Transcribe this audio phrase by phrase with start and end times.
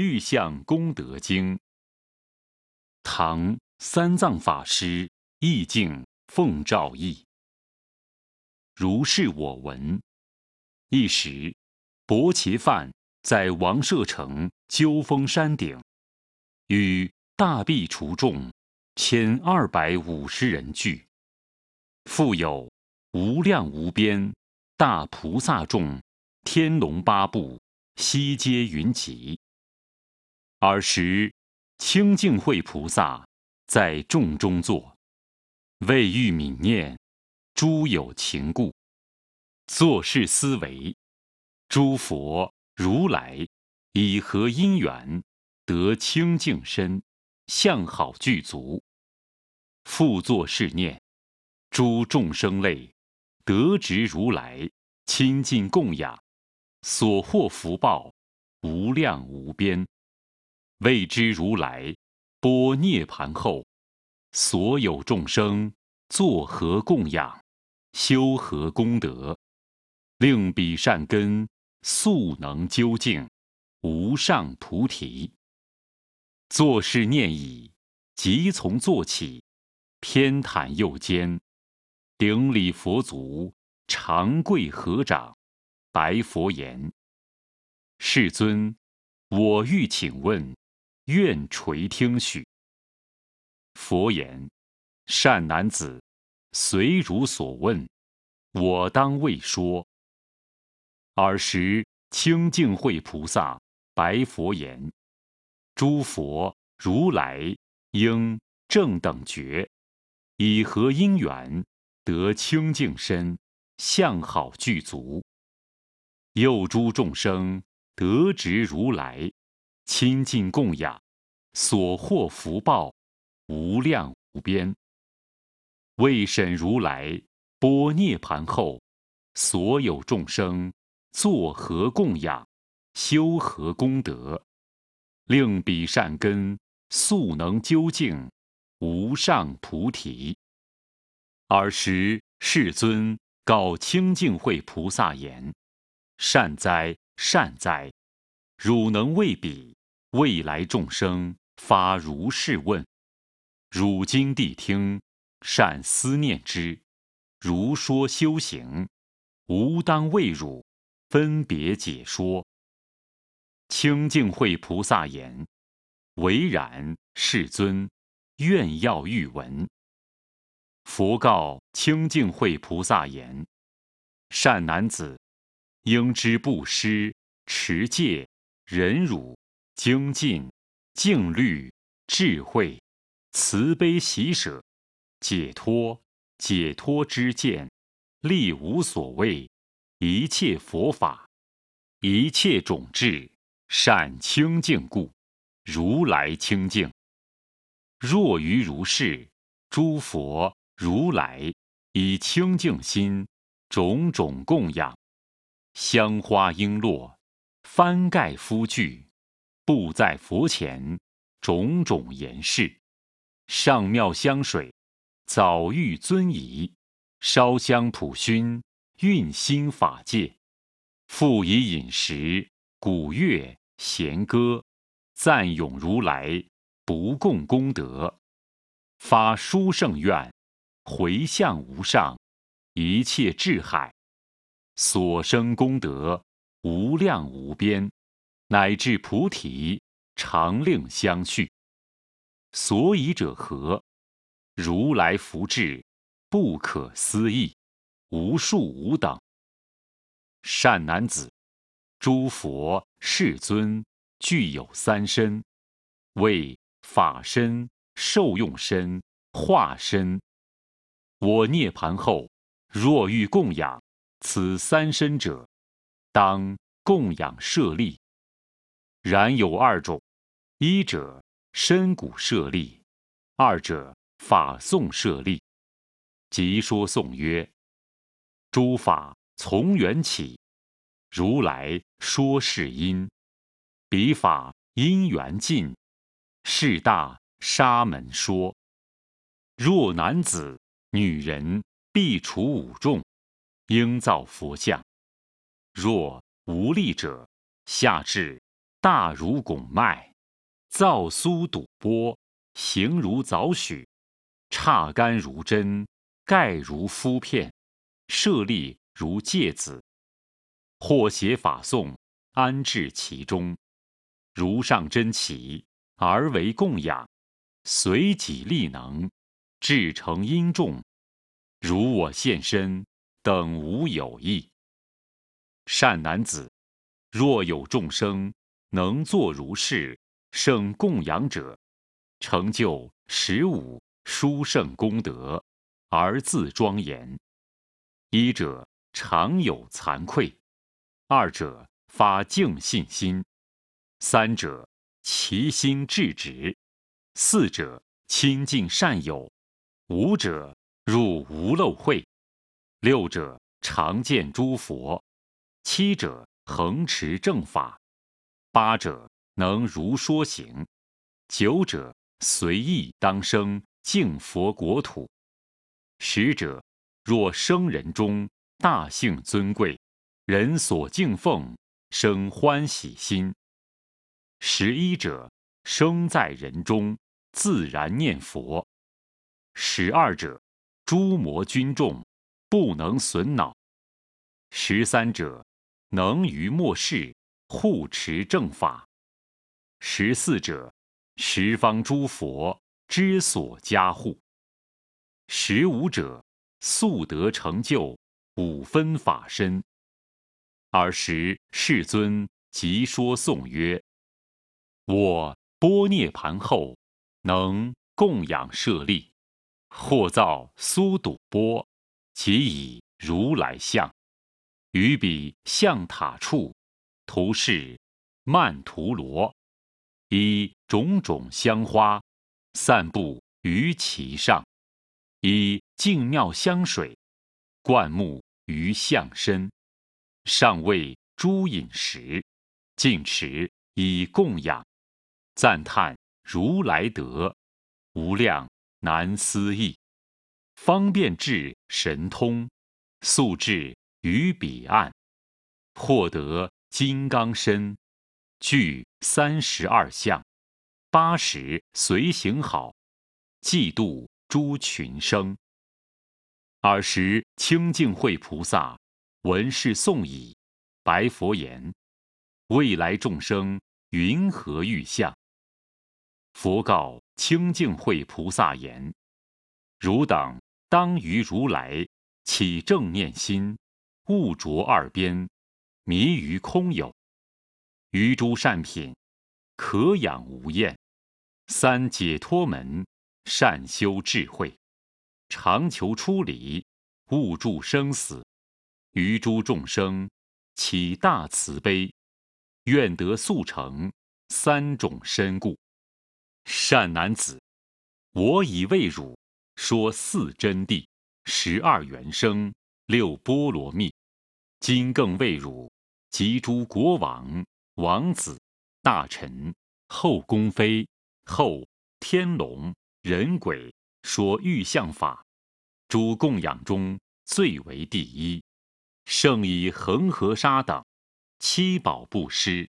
[0.00, 1.56] 玉相功德经》。
[3.02, 7.22] 唐三藏法师意境奉诏译。
[8.74, 10.00] 如是我闻。
[10.88, 11.54] 一时，
[12.06, 12.90] 薄伽梵
[13.24, 15.78] 在王舍城鸠峰山顶，
[16.68, 18.50] 与大毕除众
[18.96, 21.04] 千二百五十人聚，
[22.06, 22.66] 复有
[23.12, 24.34] 无量无边
[24.78, 26.00] 大菩萨众，
[26.44, 27.60] 天龙八部
[27.96, 29.38] 悉皆云集。
[30.60, 31.32] 尔时，
[31.78, 33.26] 清净慧菩萨
[33.66, 34.94] 在众中坐，
[35.86, 36.98] 未欲泯念
[37.54, 38.70] 诸有情故。
[39.68, 40.94] 作是思维，
[41.70, 43.38] 诸佛如来
[43.94, 45.22] 以何因缘
[45.64, 47.02] 得清净身，
[47.46, 48.82] 相好具足？
[49.84, 51.00] 复作是念：
[51.70, 52.92] 诸众生类
[53.46, 54.68] 得值如来
[55.06, 56.22] 亲近供养，
[56.82, 58.12] 所获福报
[58.60, 59.86] 无量无边。
[60.80, 61.94] 未知如来
[62.40, 63.66] 波涅盘后，
[64.32, 65.70] 所有众生
[66.08, 67.38] 作何供养，
[67.92, 69.36] 修何功德？
[70.16, 71.46] 令彼善根
[71.82, 73.28] 速能究竟，
[73.82, 75.30] 无上菩提。
[76.48, 77.70] 作是念已，
[78.14, 79.44] 即从坐起，
[80.00, 81.38] 偏袒右肩，
[82.16, 83.52] 顶礼佛足，
[83.86, 85.36] 长跪合掌，
[85.92, 86.90] 白佛言
[88.00, 88.74] ：“世尊，
[89.28, 90.56] 我欲请问，
[91.06, 92.46] 愿垂听许。”
[93.74, 94.48] 佛言
[95.06, 96.02] ：“善男子，
[96.52, 97.88] 随汝所问，
[98.52, 99.86] 我当为说。”
[101.16, 103.60] 尔时，清净慧菩萨
[103.94, 104.90] 白佛言
[105.74, 107.54] ：“诸佛如来
[107.92, 109.68] 应正等觉，
[110.36, 111.64] 以何因缘
[112.04, 113.38] 得清净身，
[113.78, 115.22] 相好具足？
[116.34, 117.62] 又诸众生
[117.94, 119.30] 得值如来
[119.90, 121.02] 亲近供养，
[121.52, 122.94] 所获福报
[123.48, 124.72] 无量无边。
[125.96, 127.20] 未审如来
[127.58, 128.80] 波涅盘后，
[129.34, 130.72] 所有众生。”
[131.12, 132.46] 作何供养，
[132.94, 134.40] 修何功德，
[135.24, 136.56] 令彼善根
[136.90, 138.30] 速能究竟，
[138.78, 140.38] 无上菩提。
[141.48, 145.52] 尔时世尊告清净慧菩萨言
[146.16, 147.90] ：“善哉，善哉！
[148.56, 149.69] 汝能为彼
[150.10, 152.86] 未来众生发如是问，
[153.70, 155.00] 汝今谛听，
[155.42, 156.80] 善思念之，
[157.38, 158.88] 如说修行，
[159.46, 160.64] 吾当为汝。”
[161.10, 162.46] 分别解说。
[163.68, 165.44] 清净慧菩萨言
[166.22, 167.90] ：“唯然，世尊，
[168.36, 169.68] 愿要欲闻。”
[170.86, 173.44] 佛告清净慧菩萨言
[174.30, 175.18] ：“善男子，
[175.82, 177.12] 应知布施、
[177.46, 178.28] 持戒、
[178.64, 179.36] 忍辱、
[179.74, 180.50] 精进、
[180.94, 181.72] 静虑、
[182.06, 182.80] 智慧、
[183.32, 184.62] 慈悲喜舍、
[185.20, 186.00] 解脱、
[186.38, 187.70] 解脱之见，
[188.20, 189.48] 力无所谓。”
[190.02, 191.28] 一切佛法，
[192.00, 193.30] 一切种智，
[193.68, 195.12] 善清净故，
[195.62, 196.90] 如来清净。
[197.98, 199.28] 若于如是，
[199.68, 201.52] 诸佛如来
[201.92, 203.28] 以清净心，
[203.68, 204.96] 种种供养，
[205.74, 207.14] 香花璎珞，
[207.62, 209.06] 幡盖敷具，
[209.72, 210.98] 布在佛前，
[211.40, 212.80] 种种言事，
[213.46, 214.74] 上妙香水，
[215.26, 216.74] 早遇尊仪，
[217.20, 218.60] 烧香普熏。
[218.98, 220.34] 运心法界，
[221.06, 224.64] 复以饮食、古乐、弦歌，
[225.14, 226.44] 赞咏如来
[226.84, 228.18] 不共功德，
[228.98, 230.34] 发殊胜愿，
[230.82, 232.18] 回向无上
[232.74, 233.94] 一切智海，
[234.74, 236.20] 所生功德
[236.62, 237.88] 无量无边，
[238.52, 239.80] 乃至菩提
[240.16, 241.48] 常令相续。
[242.50, 243.80] 所以者何？
[244.56, 245.84] 如来福智
[246.28, 247.54] 不可思议。
[248.08, 249.20] 无数无等，
[250.42, 251.30] 善男子，
[252.00, 253.84] 诸佛世尊
[254.18, 255.44] 具有三身，
[256.14, 259.00] 为法身、受用身、
[259.32, 260.20] 化身。
[261.18, 262.28] 我涅盘后，
[262.72, 263.80] 若欲供养
[264.22, 265.48] 此三身者，
[266.10, 267.99] 当供养舍利。
[269.02, 270.00] 然有二种：
[270.58, 272.80] 一者深谷舍利，
[273.36, 275.42] 二者法诵舍利。
[276.28, 277.48] 即说颂曰。
[278.50, 280.38] 诸法从缘起，
[281.10, 283.08] 如来说是因，
[283.88, 285.74] 彼法因缘尽，
[286.44, 288.54] 是大沙门说。
[289.56, 290.60] 若男子、
[290.90, 291.62] 女人
[291.92, 293.02] 必除五众，
[293.68, 294.82] 应造佛像；
[295.72, 297.28] 若无力者，
[297.66, 298.40] 下至
[298.80, 300.14] 大如拱脉，
[300.70, 302.18] 造酥堵波，
[302.54, 303.86] 形如藻许，
[304.48, 305.86] 刹干如针，
[306.24, 307.52] 盖如敷片，
[308.08, 309.82] 舍利如芥子。
[310.78, 311.94] 或写法颂，
[312.32, 313.54] 安置其中，
[314.32, 315.62] 如上真起，
[315.96, 317.06] 而为供养，
[317.64, 319.10] 随己力能，
[319.60, 320.82] 至诚因众，
[321.60, 322.86] 如我现身，
[323.22, 324.48] 等无有异。
[325.66, 326.50] 善男子，
[327.10, 328.32] 若有众生
[328.70, 329.98] 能作如是
[330.32, 331.58] 胜供养者，
[332.20, 335.44] 成就十五殊胜功德，
[335.88, 337.18] 而自庄严。
[338.10, 340.32] 一者常有惭愧，
[341.08, 343.24] 二者发敬信心，
[343.98, 344.68] 三者
[345.02, 346.56] 其心至直，
[347.14, 349.28] 四者亲近善友，
[349.88, 352.06] 五者入无漏会，
[352.80, 355.02] 六者常见诸佛。
[355.64, 357.79] 七者恒持正法，
[358.52, 360.66] 八者能如说行，
[361.28, 365.08] 九者随意当生敬佛国土，
[365.98, 366.62] 十者
[367.04, 369.78] 若生人中大幸尊贵，
[370.26, 371.56] 人所敬奉，
[371.90, 373.32] 生欢喜心。
[374.40, 375.30] 十一者
[375.64, 376.98] 生在人中，
[377.32, 378.66] 自然念佛。
[379.54, 380.40] 十二者
[380.84, 382.04] 诸魔军众，
[382.48, 383.56] 不能损恼。
[384.50, 385.44] 十三者。
[385.92, 387.12] 能于末世
[387.52, 388.86] 护持正法，
[389.80, 390.72] 十四者，
[391.16, 392.56] 十方诸佛
[392.86, 394.16] 之所加护；
[395.26, 396.24] 十五者，
[396.60, 397.98] 速得成就
[398.36, 399.60] 五分法身。
[400.70, 403.82] 尔时世尊即说颂曰
[404.86, 406.78] ：“我般涅盘后，
[407.22, 409.10] 能供养舍利，
[409.70, 411.66] 或造苏堵波，
[412.14, 413.92] 即以如来相。”
[414.70, 416.54] 于彼象塔处，
[417.10, 417.76] 图示
[418.22, 419.34] 曼陀罗，
[420.10, 422.00] 以种种香花
[422.54, 424.46] 散布于其上，
[425.22, 426.96] 以净妙香水
[427.62, 429.50] 灌木于象身，
[430.24, 432.24] 上为诸饮食，
[432.76, 434.64] 净持以供养，
[435.34, 437.34] 赞叹如来德
[437.94, 438.48] 无量
[438.78, 439.76] 难思议，
[440.54, 442.48] 方便智神通，
[443.00, 443.76] 速至。
[444.02, 444.94] 于彼岸，
[445.74, 447.76] 获得金刚身，
[448.38, 450.24] 具三十二相，
[450.88, 452.72] 八十随行好，
[453.42, 455.36] 嫉妒诸群生。
[456.60, 458.78] 尔时清净慧菩萨
[459.22, 460.36] 闻是颂已，
[460.84, 461.74] 白佛言
[462.48, 465.14] ：“未来众生云何欲相？”
[466.34, 468.94] 佛告清净慧菩萨言
[469.80, 471.84] ：“汝等当于如来
[472.24, 473.58] 起正念心。”
[474.06, 475.28] 勿着二边，
[475.84, 476.92] 迷于空有；
[477.90, 478.94] 余诸善品，
[479.56, 480.78] 可养无厌。
[481.48, 482.86] 三解脱门，
[483.24, 484.56] 善修智慧，
[485.28, 486.64] 常求出离，
[487.10, 488.24] 勿住生死。
[488.92, 490.08] 余诸众生，
[490.54, 491.92] 起大慈悲，
[492.64, 493.92] 愿得速成
[494.28, 495.58] 三种身故。
[496.44, 497.40] 善男子，
[498.12, 499.18] 我已为汝
[499.56, 500.86] 说四真谛，
[501.24, 502.52] 十二缘生，
[502.86, 503.92] 六波罗蜜。
[504.60, 505.72] 今更为汝
[506.10, 507.44] 及诸国王、
[507.76, 508.38] 王子、
[508.82, 509.54] 大臣、
[509.88, 510.86] 后宫妃、
[511.24, 511.66] 后
[511.98, 515.24] 天龙、人鬼说欲相法，
[515.88, 518.42] 诸供养中最为第一，
[519.06, 520.84] 胜以恒河沙等
[521.38, 522.68] 七宝布施。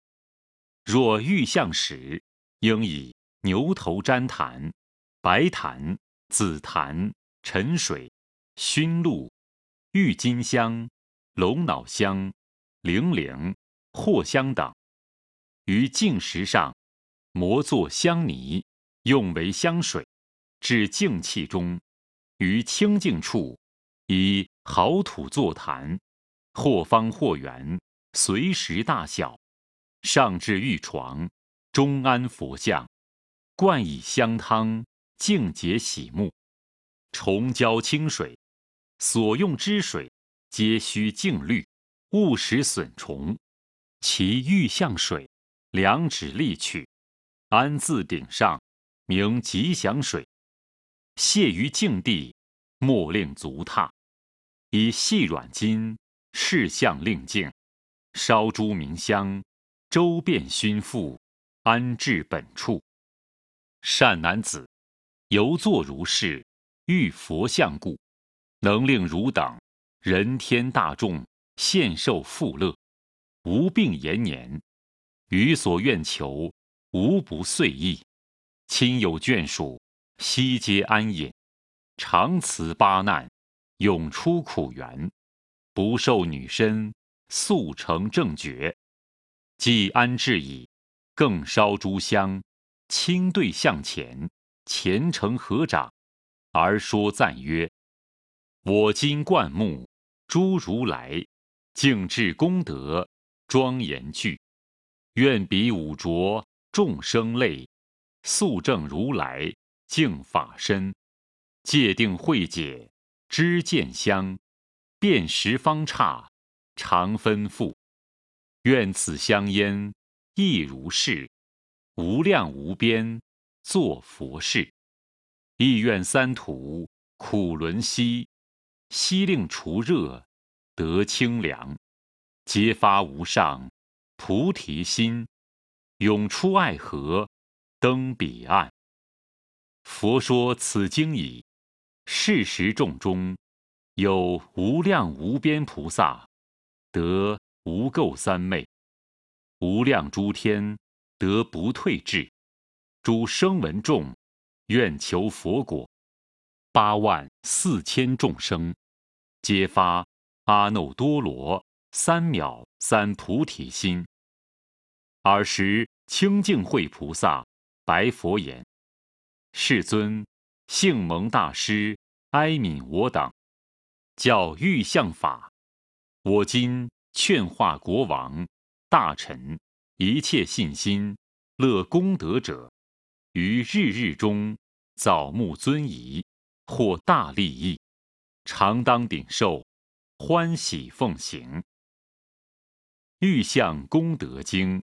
[0.85, 2.23] 若欲相时，
[2.59, 4.71] 应以牛头旃檀、
[5.21, 5.97] 白檀、
[6.29, 8.09] 紫檀、沉水、
[8.55, 9.29] 熏露、
[9.91, 10.89] 郁金香。
[11.35, 12.31] 龙脑香、
[12.81, 13.55] 灵灵、
[13.91, 14.71] 藿香等，
[15.65, 16.75] 于净石上
[17.31, 18.63] 磨作香泥，
[19.03, 20.05] 用为香水，
[20.59, 21.81] 置净器中，
[22.37, 23.57] 于清净处，
[24.05, 25.99] 以好土作坛，
[26.53, 27.81] 或方或圆，
[28.13, 29.35] 随时大小，
[30.03, 31.27] 上至玉床，
[31.71, 32.87] 中安佛像，
[33.55, 34.85] 灌以香汤，
[35.17, 36.31] 净洁洗目，
[37.11, 38.37] 重浇清水，
[38.99, 40.12] 所用之水。
[40.53, 41.65] 皆须净滤，
[42.11, 43.35] 勿使损虫。
[44.01, 45.27] 其欲向水，
[45.71, 46.87] 两指力取，
[47.49, 48.61] 安自顶上，
[49.07, 50.27] 名吉祥水。
[51.15, 52.35] 泻于净地，
[52.77, 53.91] 莫令足踏。
[54.69, 55.97] 以细软金
[56.33, 57.51] 饰相令净，
[58.13, 59.43] 烧诸明香，
[59.89, 61.17] 周遍熏覆，
[61.63, 62.79] 安置本处。
[63.81, 64.69] 善男子，
[65.29, 66.45] 犹作如是，
[66.85, 67.97] 遇佛像故，
[68.59, 69.59] 能令汝等。
[70.03, 72.75] 人天大众现受富乐，
[73.45, 74.61] 无病延年，
[75.29, 76.53] 予所愿求，
[76.91, 78.03] 无不遂意。
[78.67, 79.79] 亲友眷属，
[80.17, 81.31] 悉皆安隐。
[81.95, 83.31] 常辞八难，
[83.77, 85.09] 永出苦园。
[85.73, 86.93] 不受女身，
[87.29, 88.75] 速成正觉。
[89.57, 90.67] 既安置矣，
[91.15, 92.43] 更烧诸香，
[92.89, 94.29] 倾对向前，
[94.65, 95.93] 虔诚合掌，
[96.51, 97.71] 而说赞曰
[98.67, 99.87] ：“我今灌木，
[100.27, 101.25] 诸如来，
[101.73, 103.07] 净智功德，
[103.47, 104.39] 庄严具。
[105.15, 107.67] 愿彼五浊众生类，
[108.23, 109.53] 速证如来
[109.85, 110.93] 净法身，
[111.63, 112.89] 界定慧解，
[113.29, 114.37] 知见相，
[114.99, 116.27] 辨识方刹，
[116.75, 117.73] 常吩咐。
[118.63, 119.93] 愿此香烟
[120.33, 121.29] 亦如是，
[121.95, 123.21] 无量无边，
[123.61, 124.71] 作佛事。
[125.57, 128.27] 亦愿三途苦轮息，
[128.93, 130.23] 悉令除热，
[130.75, 131.75] 得清凉，
[132.45, 133.67] 皆发无上。”
[134.15, 135.27] 菩提心，
[135.97, 137.27] 永出爱河，
[137.79, 138.71] 登彼岸。
[139.83, 141.43] 佛说此经已，
[142.05, 143.35] 世时众中
[143.95, 146.29] 有无量无边菩萨，
[146.91, 148.63] 得无垢三昧；
[149.59, 150.77] 无量诸天
[151.17, 152.29] 得不退智；
[153.01, 154.15] 诸声闻众
[154.67, 155.85] 愿求佛果；
[156.71, 158.73] 八万四千众生。
[159.43, 160.03] 揭发
[160.45, 164.03] 阿耨多罗三藐三菩提心。
[165.21, 167.45] 尔时，清净慧菩萨
[167.85, 168.65] 白佛言
[169.53, 170.25] ：“世尊，
[170.67, 171.97] 幸蒙大师
[172.31, 173.31] 哀悯我等，
[174.15, 175.51] 教欲相法。
[176.23, 178.47] 我今劝化国王、
[178.89, 179.59] 大臣、
[179.97, 181.15] 一切信心、
[181.57, 182.71] 乐功德者，
[183.33, 184.57] 于日日中
[184.95, 186.25] 早沐尊仪，
[186.67, 187.79] 获大利益，
[188.45, 189.65] 常当顶受，
[190.17, 191.63] 欢喜奉行。
[193.19, 194.83] 欲向功德经。”